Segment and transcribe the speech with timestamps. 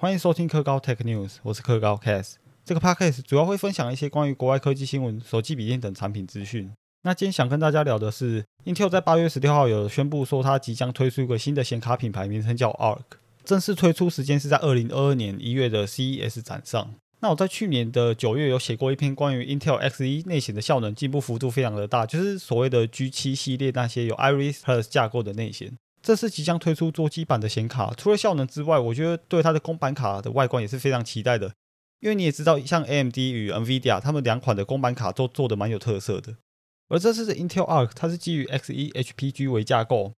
[0.00, 2.36] 欢迎收听科高 Tech News，我是科高 Cass。
[2.64, 6.72] 这个 Podcast 主要会分享一些关于国外科技新闻、手机、笔电等产品资讯。
[7.02, 13.02] 那今天想跟大家聊的是，Intel 在八月十六号有宣布说，它即将推出一个新的显卡品牌，名称叫 Arc，
[13.44, 16.94] 正式推出时间是在二零二二年一月的 CES 展上。
[17.20, 25.76] 那我在去年的九月有写过一篇关于 Intel Xe 内显的效能进步幅度非常的大，就是所谓的 G7 系列那些有 Iris Plus 架构的内显。
[26.02, 31.52] 这次即将推出桌机版的显卡，除了效能之外，我觉得对它的公版卡的外观也是非常期待的。
[32.00, 36.36] 因为你也知道，像 AMD 与 NVIDIA 他们两款的公版卡都做的蛮有特色的。
[36.88, 40.14] 而这次的 Intel Arc 它是基于 Xe HPG 为架构，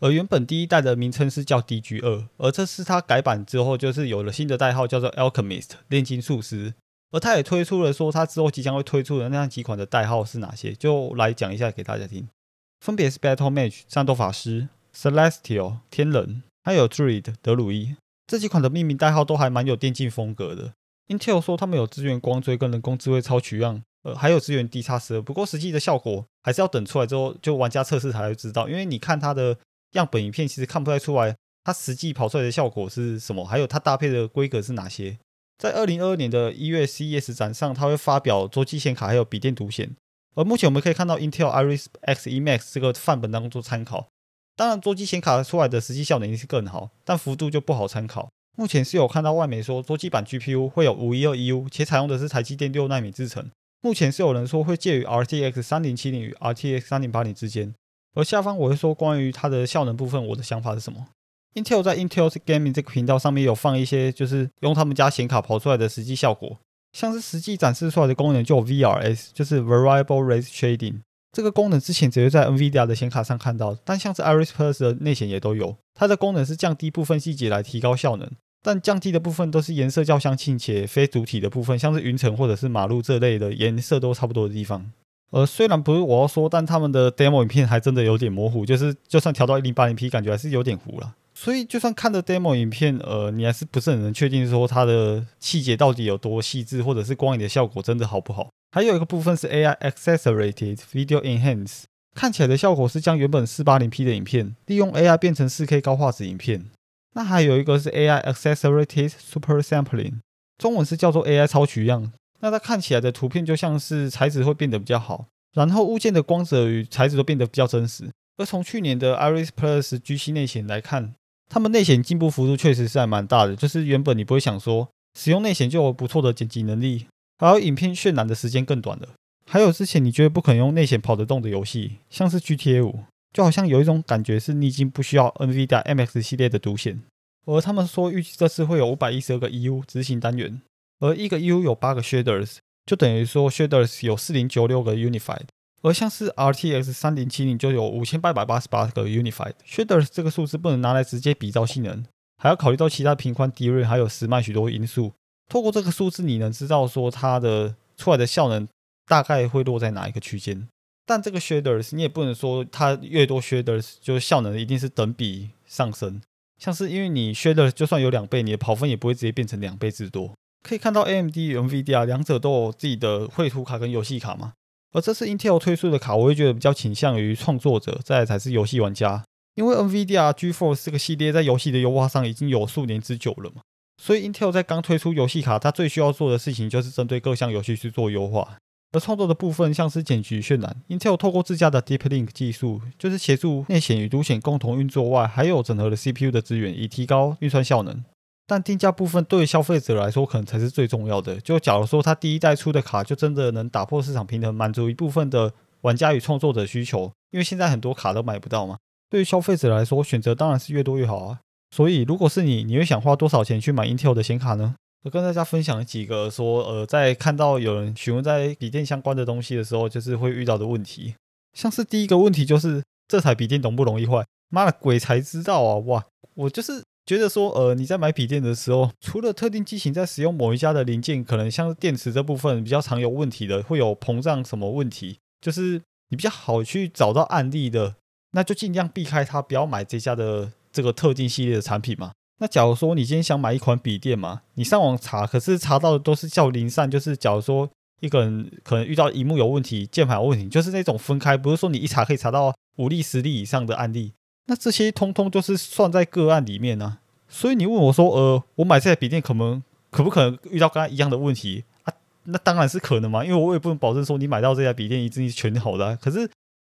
[0.00, 6.72] 而原本第一代的名称是叫 DG 二，而这次它改版之后就是有了新的代号叫做 Alchemist 炼金术师。
[7.12, 12.26] 而它也推出了说它之后即将会推出的那几款的代号是哪些，就来讲一下给大家听，
[12.80, 14.68] 分别是 Battle Mage 战斗法师。
[14.96, 17.96] Celestial 天人，还有 Druid 德鲁伊
[18.26, 20.72] 这几款的命名代号都还蛮有电竞风格的。
[21.08, 25.20] Intel 说他们有支援光追跟人工智慧超取样，呃，还有支援 D 叉十二。
[25.20, 28.70] 不过实际的效果还是要等出来之后，就玩家测试才会知道。
[28.70, 29.58] 因为你看它的
[29.92, 35.18] 样本影片，其实看不太出来它实际跑出来的效果是什么，还有它搭配的规格是哪些。
[35.58, 39.94] 在二零二二年的一月 CES 展上，它会发表桌机显卡还有笔电独显。
[40.34, 44.08] 而目前我们可以看到 Intel Iris Xe Max 这个范本当中做参考。
[44.56, 48.30] 当然，桌机显卡出来的实际效能一定是更好，但幅度就不好参考。
[48.56, 53.50] 目前是有看到外媒说，桌机版 GPU 会有五一二 EU，且采用的是台积电六纳米制程。
[53.82, 57.74] 目前是有人说会介于 RTX 三零七零与 RTX 三零八零之间。
[58.14, 61.08] 而下方我会说关于它的效能部分，我的想法是什么
[61.54, 66.58] ？Intel 在 Intel Gaming 这个频道上面有放一些，就是用他们家显卡跑出来的实际效果，
[66.92, 71.00] 像是实际展示出来的功能就有 VRS，就是 Variable Ray Shading。
[71.36, 75.76] 这个功能之前只会在 NVIDIA 的显卡上看到，但像是 Iris Plus 的内显也都有。
[75.94, 78.26] 它的功能是降低部分细节来提高效能，
[78.62, 84.90] 但降低的部分都是颜色较相近且非主体的部分，像是云层或者是马路这类的颜色都差不多的地方。
[85.30, 91.14] 呃，虽然不是我要说，但他们的 demo 影片还真的有点模糊，就是就算调到 1080p，感觉还是有点糊了。
[91.34, 98.48] 所以就算看的 demo 影片，呃，你还是不是很能确定说它的细节到底有多细致，或者是光影的效果真的好不好。
[98.76, 106.66] 还有一个部分是 AI Accelerated Video Enhance，看起来的效果是将原本 480p 的影片利用 AI 变成 4K 高画质影片。
[107.14, 110.16] 那还有一个是 AI Accelerated Super Sampling，
[110.58, 112.12] 中文是叫做 AI 超取样。
[112.40, 118.10] 那它看起来的图片就像是材质会变得比较好，然后物件的光泽与材质都变得比较真实。
[118.36, 121.14] 而从去年的 Iris Plus G7 内显来看，
[121.48, 123.56] 它们内显进步幅度确实是还蛮大的。
[123.56, 127.06] 就是原本你不会想说使用内显就有不错的剪辑能力。
[127.38, 129.08] 还有影片渲染的时间更短了，
[129.44, 133.00] 还有之前你觉得不可能用内显跑得动的游戏，像是 GTA 五，
[133.32, 137.02] 就好像有一种感觉是你已经不需要 NVIDIA MX 系列的独显。
[137.44, 140.60] 而他们说预计这次会有五百一十二个 EU 执行单元，
[140.98, 145.44] 而一个 EU 有八个 shaders，就等于说 shaders 有四零九六个 unified。
[145.82, 152.04] 而像是 RTX 三零七零就有五千八百八十八个 unified shaders，这个数字不能拿来直接比照性能，
[152.38, 155.12] 还要考虑到其他频宽、低锐还有时脉许多因素。
[155.48, 158.66] 透过这个数字，你能知道说它的出来的效能
[159.06, 160.66] 大概会落在哪一个区间。
[161.04, 166.20] 但这个 shaders 你也不能说它越多 shaders 就效能一定是等比上升。
[166.58, 170.32] 像是因为你 shaders 就算有两倍，你的跑分也不会直接变成两倍之多。
[170.64, 174.54] 可以看到 AMD 与 NVIDIA 两者都有自己的绘图卡跟游戏卡嘛。
[174.92, 179.22] 而这次 Intel 推出的卡，我会觉得比较倾向于创作者，再才是游戏玩家。
[179.54, 183.62] 因为 NVIDIA GeForce 这个系列在游戏的优化上已经有数年之久了嘛。
[184.02, 188.58] 所以，Intel 在刚推出游戏卡，它最需要做的事情就是针对各项游戏去做优化。
[188.92, 198.04] 而创作的部分，像是剪辑、渲染，Intel 透过自家的 Deep Link 技术，就是协助内显与独显共同运作外，还有整合了 CPU 的资源，以提高运算效能。
[198.46, 201.40] 但定价部分对消费者来说，可能才是最重要的。
[201.40, 208.76] 就假如说它第一代出的卡，就真的能打破市场平衡，满足一部分的玩家与创作者需求，因为现在很多卡都买不到嘛。
[209.10, 211.40] 对于消费者来说，选择当然是越多越好啊。
[211.76, 214.76] 所以，如果是你，你会想花多少钱去买 Intel 的显卡呢？
[215.04, 221.16] 我跟大家分享几个说，呃，在看到有人询问在笔电相关的东西的时候，就是会遇到的问题。
[221.52, 224.24] 像是第一个问题就是这台笔电容不容易坏？
[224.48, 225.76] 妈的，鬼才知道啊！
[225.84, 226.02] 哇，
[226.32, 237.96] 我就是觉得说，呃，你在买笔电的时候，除了特定机型在使用某一家的零件，可能像是电池这部分比较常有问题的，会有膨胀什么问题，就是你比较好去找到案例的，
[238.30, 240.52] 那就尽量避开它，不要买这家的。
[240.76, 247.66] 这个特定系列的产品嘛，那假如说你今天想买一款笔电嘛，你上网查，可是查到的都是叫零散，就是假如说
[248.00, 254.12] 一个人可能遇到荧幕有问题、键盘有问题，就是那种分开，不是说你一查可以查到五例、十例以上的案例，
[254.48, 256.98] 那这些通通就是算在个案里面呢。
[257.26, 261.94] 所以你问我说，呃，我买这台笔电可能可不可能遇到跟他一样的问题啊？
[262.24, 265.96] 那当然是可能嘛，因为我也不能保证说你买到这台笔电一定是全好的。
[265.96, 266.28] 可是，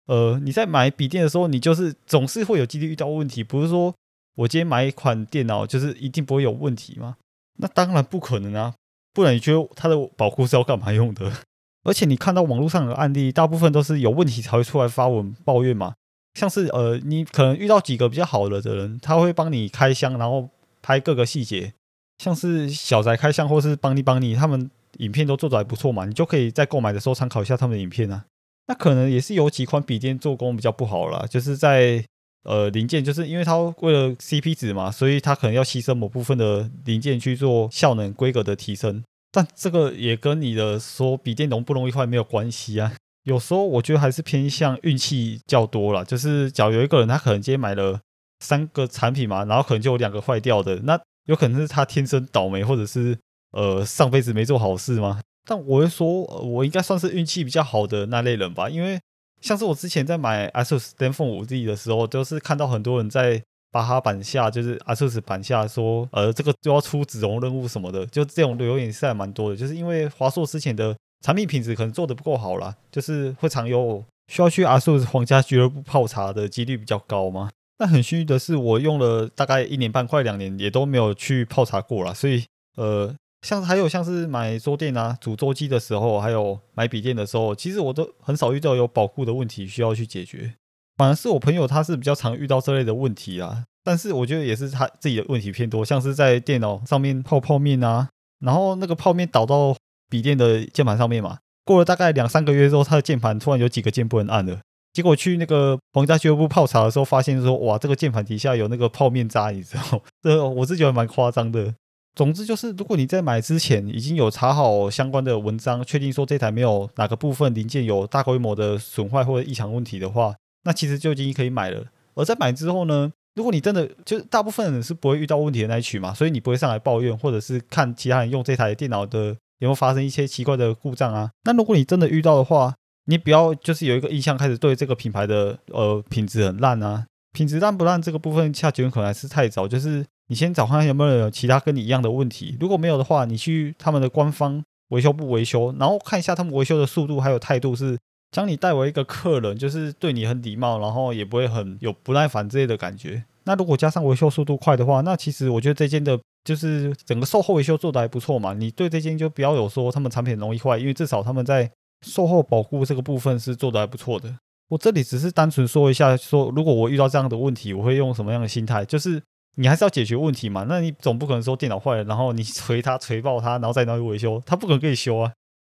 [0.08, 3.94] 呃，你在买笔电的时候，你就是总是会有几率遇到问题，不是说
[4.36, 7.18] 我今天买一款电脑就是一定不会有问题吗？
[7.58, 8.74] 那当然不可能啊，
[9.14, 11.32] 不然你觉得它的保护是要干嘛用的？
[11.84, 15.94] 而且你看到网络上的案例，大部分都是有问题才会出来发文抱怨嘛。
[16.34, 20.50] 像是呃，你可能遇到几个比较好的的人，他会帮你开箱，然后
[20.82, 21.74] 拍各个细节，
[22.18, 28.26] 像是小宅开箱或是帮你帮你，他们影片都做的还不错嘛，你就可以在购买的时候参考一下他们的影片啊。
[28.68, 32.04] 那可能也是有几款笔电做工比较不好啦，就是在
[32.44, 39.04] 呃零件，就是因为它为了 CP 值嘛，所以它可能要牺牲某部分的零件去做效能规格的提升。
[39.32, 42.94] 但这个也跟你的说笔电容不容易坏没有关系啊。
[43.24, 48.00] 有时候我觉得还是偏向运气较多了，就是假如有一个人他可能今天买了
[48.40, 53.18] 三个产品嘛，然后可能就有两个坏掉的，那有可能是他天生倒霉，或者是
[53.52, 55.20] 呃上辈子没做好事吗？
[55.46, 59.00] 但我会说，我应该算是运气比较好的那类人吧，因为
[59.42, 70.96] 像是我之前在买 ASUS ZenFone 5Z 的时候，都是看到很多人在巴哈板下，就是 ASUS 板下说，呃，这个就要出子龙任务什么的，就这种留言是还蛮多的，就是因为华硕之前的。
[71.22, 77.50] 产品品质可能做的不够好啦，就是会常有需要去阿素皇家俱乐部泡茶的几率比较高嘛。
[77.80, 82.14] 那很幸运的是，我用了大概一年半快两年，也都没有去泡茶过了。
[82.14, 82.44] 所以，
[82.76, 83.12] 呃，
[83.46, 90.56] 像还有像是买桌垫啊、煮桌机的时候，还有买笔电的时候，其实我都很少遇到有保护的问题需要去解决。
[90.98, 98.10] 反而是我朋友他是比较常遇到这类的问题啊，但是我觉得也是他自己的问题偏多，像是在电脑上面泡泡面啊，
[98.40, 99.76] 然后那个泡面倒到。
[100.08, 104.60] 笔电的键盘上面嘛，过了大概两三个月之后，他的键盘突然有几个键不能按了。
[104.94, 110.00] 结果去那个皇家俱乐部泡茶的时候，发现说，哇，这个键盘底下有那个泡面渣，你知道？
[110.22, 111.74] 这我是觉得蛮夸张的。
[112.16, 120.34] 总之就是，如果你在买之前已经有查好相关的文章，确定说这台没有哪个部分零件有大规模的损坏或者异常问题的话，
[120.64, 121.86] 那其实就已经可以买了。
[122.14, 129.36] 而在买之后呢，如果你真的就是大部分人是不会遇到问题的那一群嘛，所以你不会上来抱怨，或者是看其他人用这台电脑的。
[129.60, 131.32] 有没有发生一些奇怪的故障啊？
[131.46, 132.76] 那如果你真的遇到的话，
[133.06, 139.66] 你不要就是有一个印象开始对这个品牌的呃品质很烂啊，品质烂不烂这个部分下结论可能还是太早。
[139.66, 147.98] 就是你先找看有没有其他跟你一样的问题，如果没有的话，你去他们的官方维修部维修，然后看一下他们维修的速度还有态度是
[148.32, 153.24] 将你带为一个客人，就是对你很礼貌，然后也不会很有不耐烦之类的感觉。
[153.44, 156.20] 那如果加上维修速度快的话，那其实我觉得这间的。
[156.46, 161.68] 就是整个售后维修做的还不错嘛，你对这间就不要有说他们产品容易坏，因为至少他们在
[162.06, 164.32] 售后保护这个部分是做的还不错的。
[164.70, 168.86] 我这里只是单纯说一下，说如果我遇到这样的问题，我会用什么样的心态？
[168.86, 169.20] 就是
[169.56, 175.32] 你还是要解决问题嘛，那你总不可能说电脑坏了，然后你锤它锤爆它，然后再拿去维修，它不可能给你修啊。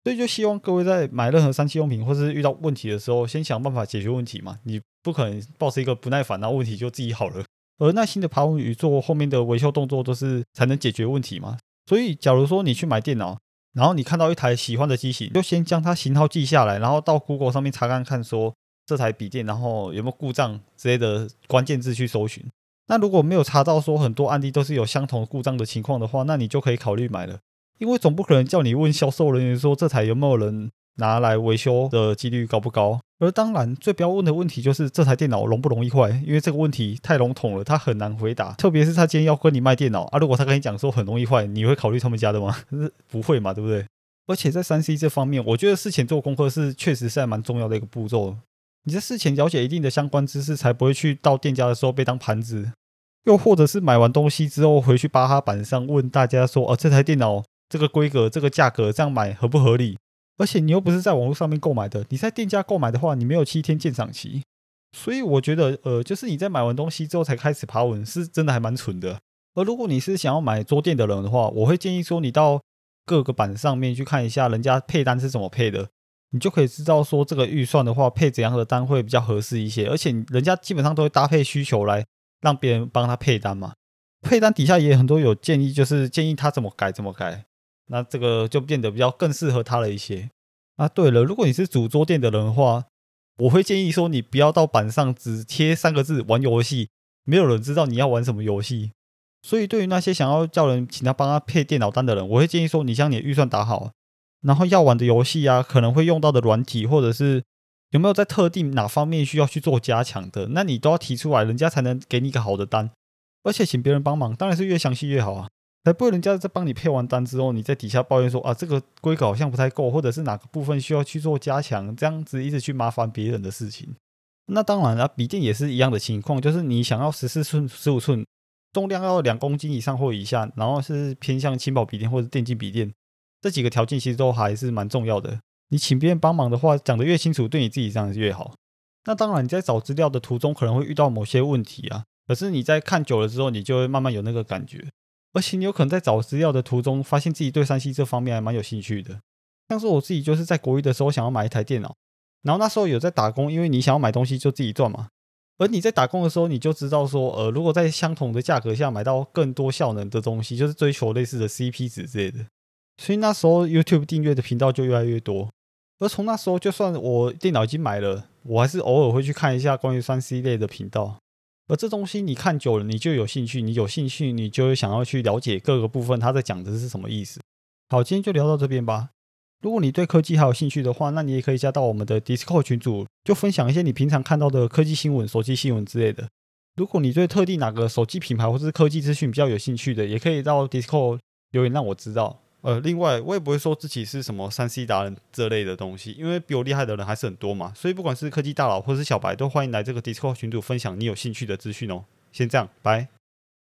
[0.04, 7.44] 所以就希望各位在买任何三七用品或是遇到问题的时候，先想办法解决问题嘛，你不可能抱持一个不耐烦，然后问题就自己好了。
[7.80, 11.58] 而耐心的爬文与做后面的维修动作，都是才能解决问题嘛。
[11.86, 13.38] 所以，假如说你去买电脑，
[13.74, 18.54] 然后你看到一台喜欢的机型，就先将它型号记下来，然后到 Google 上面查看看，说
[18.86, 22.44] 这台笔电然后有没有故障之类的关键字去搜寻。
[22.88, 27.40] 那如果没有查到说很多案例都是有相同故障的情况的话，那你就可以考虑买了，
[27.80, 30.70] 因为总不可能叫你问销售人员说这台有没有人。
[31.00, 33.00] 拿来维修的几率高不高？
[33.20, 38.54] 而当然，最不要问的问题就是这台电脑容不容易坏，因为这个问题太笼统了，他很难回答。
[38.54, 42.58] 特别是他今天要跟你卖电脑啊，如果他跟你讲说很容易坏，你会考虑他们家的吗？
[43.08, 43.86] 不会嘛，对不对？
[44.26, 48.36] 而且在三 C 这方面，我觉得事前做功课是确实是蛮重要的一个步骤。
[48.88, 52.72] 你在事前了解一定的相关知识，才不会去到店家的时候被当盘子，
[53.26, 59.98] 又或者是买完东西之后回去巴哈板上问大家说：“哦，这台电脑这个规格、这个价格这样买合不合理？”
[60.40, 64.44] 而且你又不是在网络上面购买的，你在店家购买的话，你没有七天鉴赏期，
[64.98, 69.20] 所以我觉得，呃，就是你在买完东西之后才开始爬文，是真的还蛮蠢的。
[69.56, 72.62] 而如果你是想要买桌垫的人的话，我会建议说，你到
[73.06, 75.90] 各个板上面去看一下人家配单是怎么配的，
[76.32, 79.88] 你就可以知道说这个预算的话配怎样的单会比较合适一些。
[79.88, 82.06] 而且人家基本上都会搭配需求来
[82.42, 83.74] 让别人帮他配单嘛，
[84.22, 87.46] 配单底下也很多有建议，就是建议他怎么改怎么改。
[87.90, 90.30] 那这个就变得比较更适合他了一些
[90.76, 90.88] 啊。
[90.90, 92.84] 对了，如果你是主桌店的人的话，
[93.38, 96.90] 我会建议说你不要到板上只贴三个字“玩游戏”，
[97.24, 98.92] 没有人知道你要玩什么游戏。
[99.44, 103.92] 所以对于那些想要叫人请他帮他配电脑单的人，我会建议说你将你的预算打好，
[104.48, 107.44] 然后要玩的游戏啊，可能会用到的软体，或者是
[107.92, 112.90] 有没有在特定哪方面需要去做加强的，那你都要提出来，人家才能给你一个好的单。
[113.44, 115.50] 而且请别人帮忙，当然是越详细越好啊，
[115.84, 123.94] 才不会人家在帮你配完单之后，你在底下抱怨说啊这个规格好像不太够，或者是哪个部分需要去做加强，这样子一直去麻烦别人的事情。
[124.48, 128.26] 那当然了，笔电也是一样的情况，就是你想要十四寸、十五寸，
[128.72, 132.94] 重量要两公斤以上或以下，然后是偏向轻薄笔电或者电竞笔电，
[133.42, 135.40] 这几个条件其实都还是蛮重要的。
[135.70, 138.54] 你请别人帮忙的话，讲得越清楚，对你自己这样是越好。
[139.06, 144.90] 那当然，你在找资料的途中可能会遇到某些问题啊，可是你在看久了之后，你就会慢慢有那个感觉，
[145.34, 149.20] 而且你有可能在找资料的途中，发现自己对山西这方面还蛮有兴趣的。
[149.70, 151.96] 像是我自己就是在国一的时候想要买一台电脑。
[152.44, 155.10] 然后那时候有在打工，因为你想要买东西就自己赚嘛。
[155.58, 162.46] 而你在打工的时候，你就知道说，呃，如果在相同的价格下买到更多效能的东西，就是追求类似的 CP 值之类的。
[162.98, 165.50] 所以那时候 YouTube 订阅的频道就越来越多。
[166.00, 171.18] 而从那时候，就算我电脑已经买了，我还是偶尔会去看一下关于三 C 类的频道。
[171.68, 177.42] 而这东西你看久了，你就有兴趣，你有兴趣，你就想要去了解各个部分，他在讲的是什么意思。
[177.90, 179.10] 好，今天就聊到这边吧。
[179.62, 186.30] 如果你对科技还有兴趣的话，那你也可以加到我们的 Discord 群组，就分享一些你平常看到的科技新闻、手机新闻之类的。
[186.76, 191.20] 如果你对特定哪个手机品牌或是科技资讯比较有兴趣的，也可以到 Discord
[191.52, 192.40] 留言让我知道。
[192.62, 197.72] 呃，另外我也不会说自己是什么三 C 达人这类的东西，因为比我厉害的人还是很多嘛。
[197.76, 202.06] 所以不管是科技大佬或是小白，都欢迎来这个 Discord 群组分享你有兴趣的资讯哦。
[202.32, 203.17] 先这样，拜。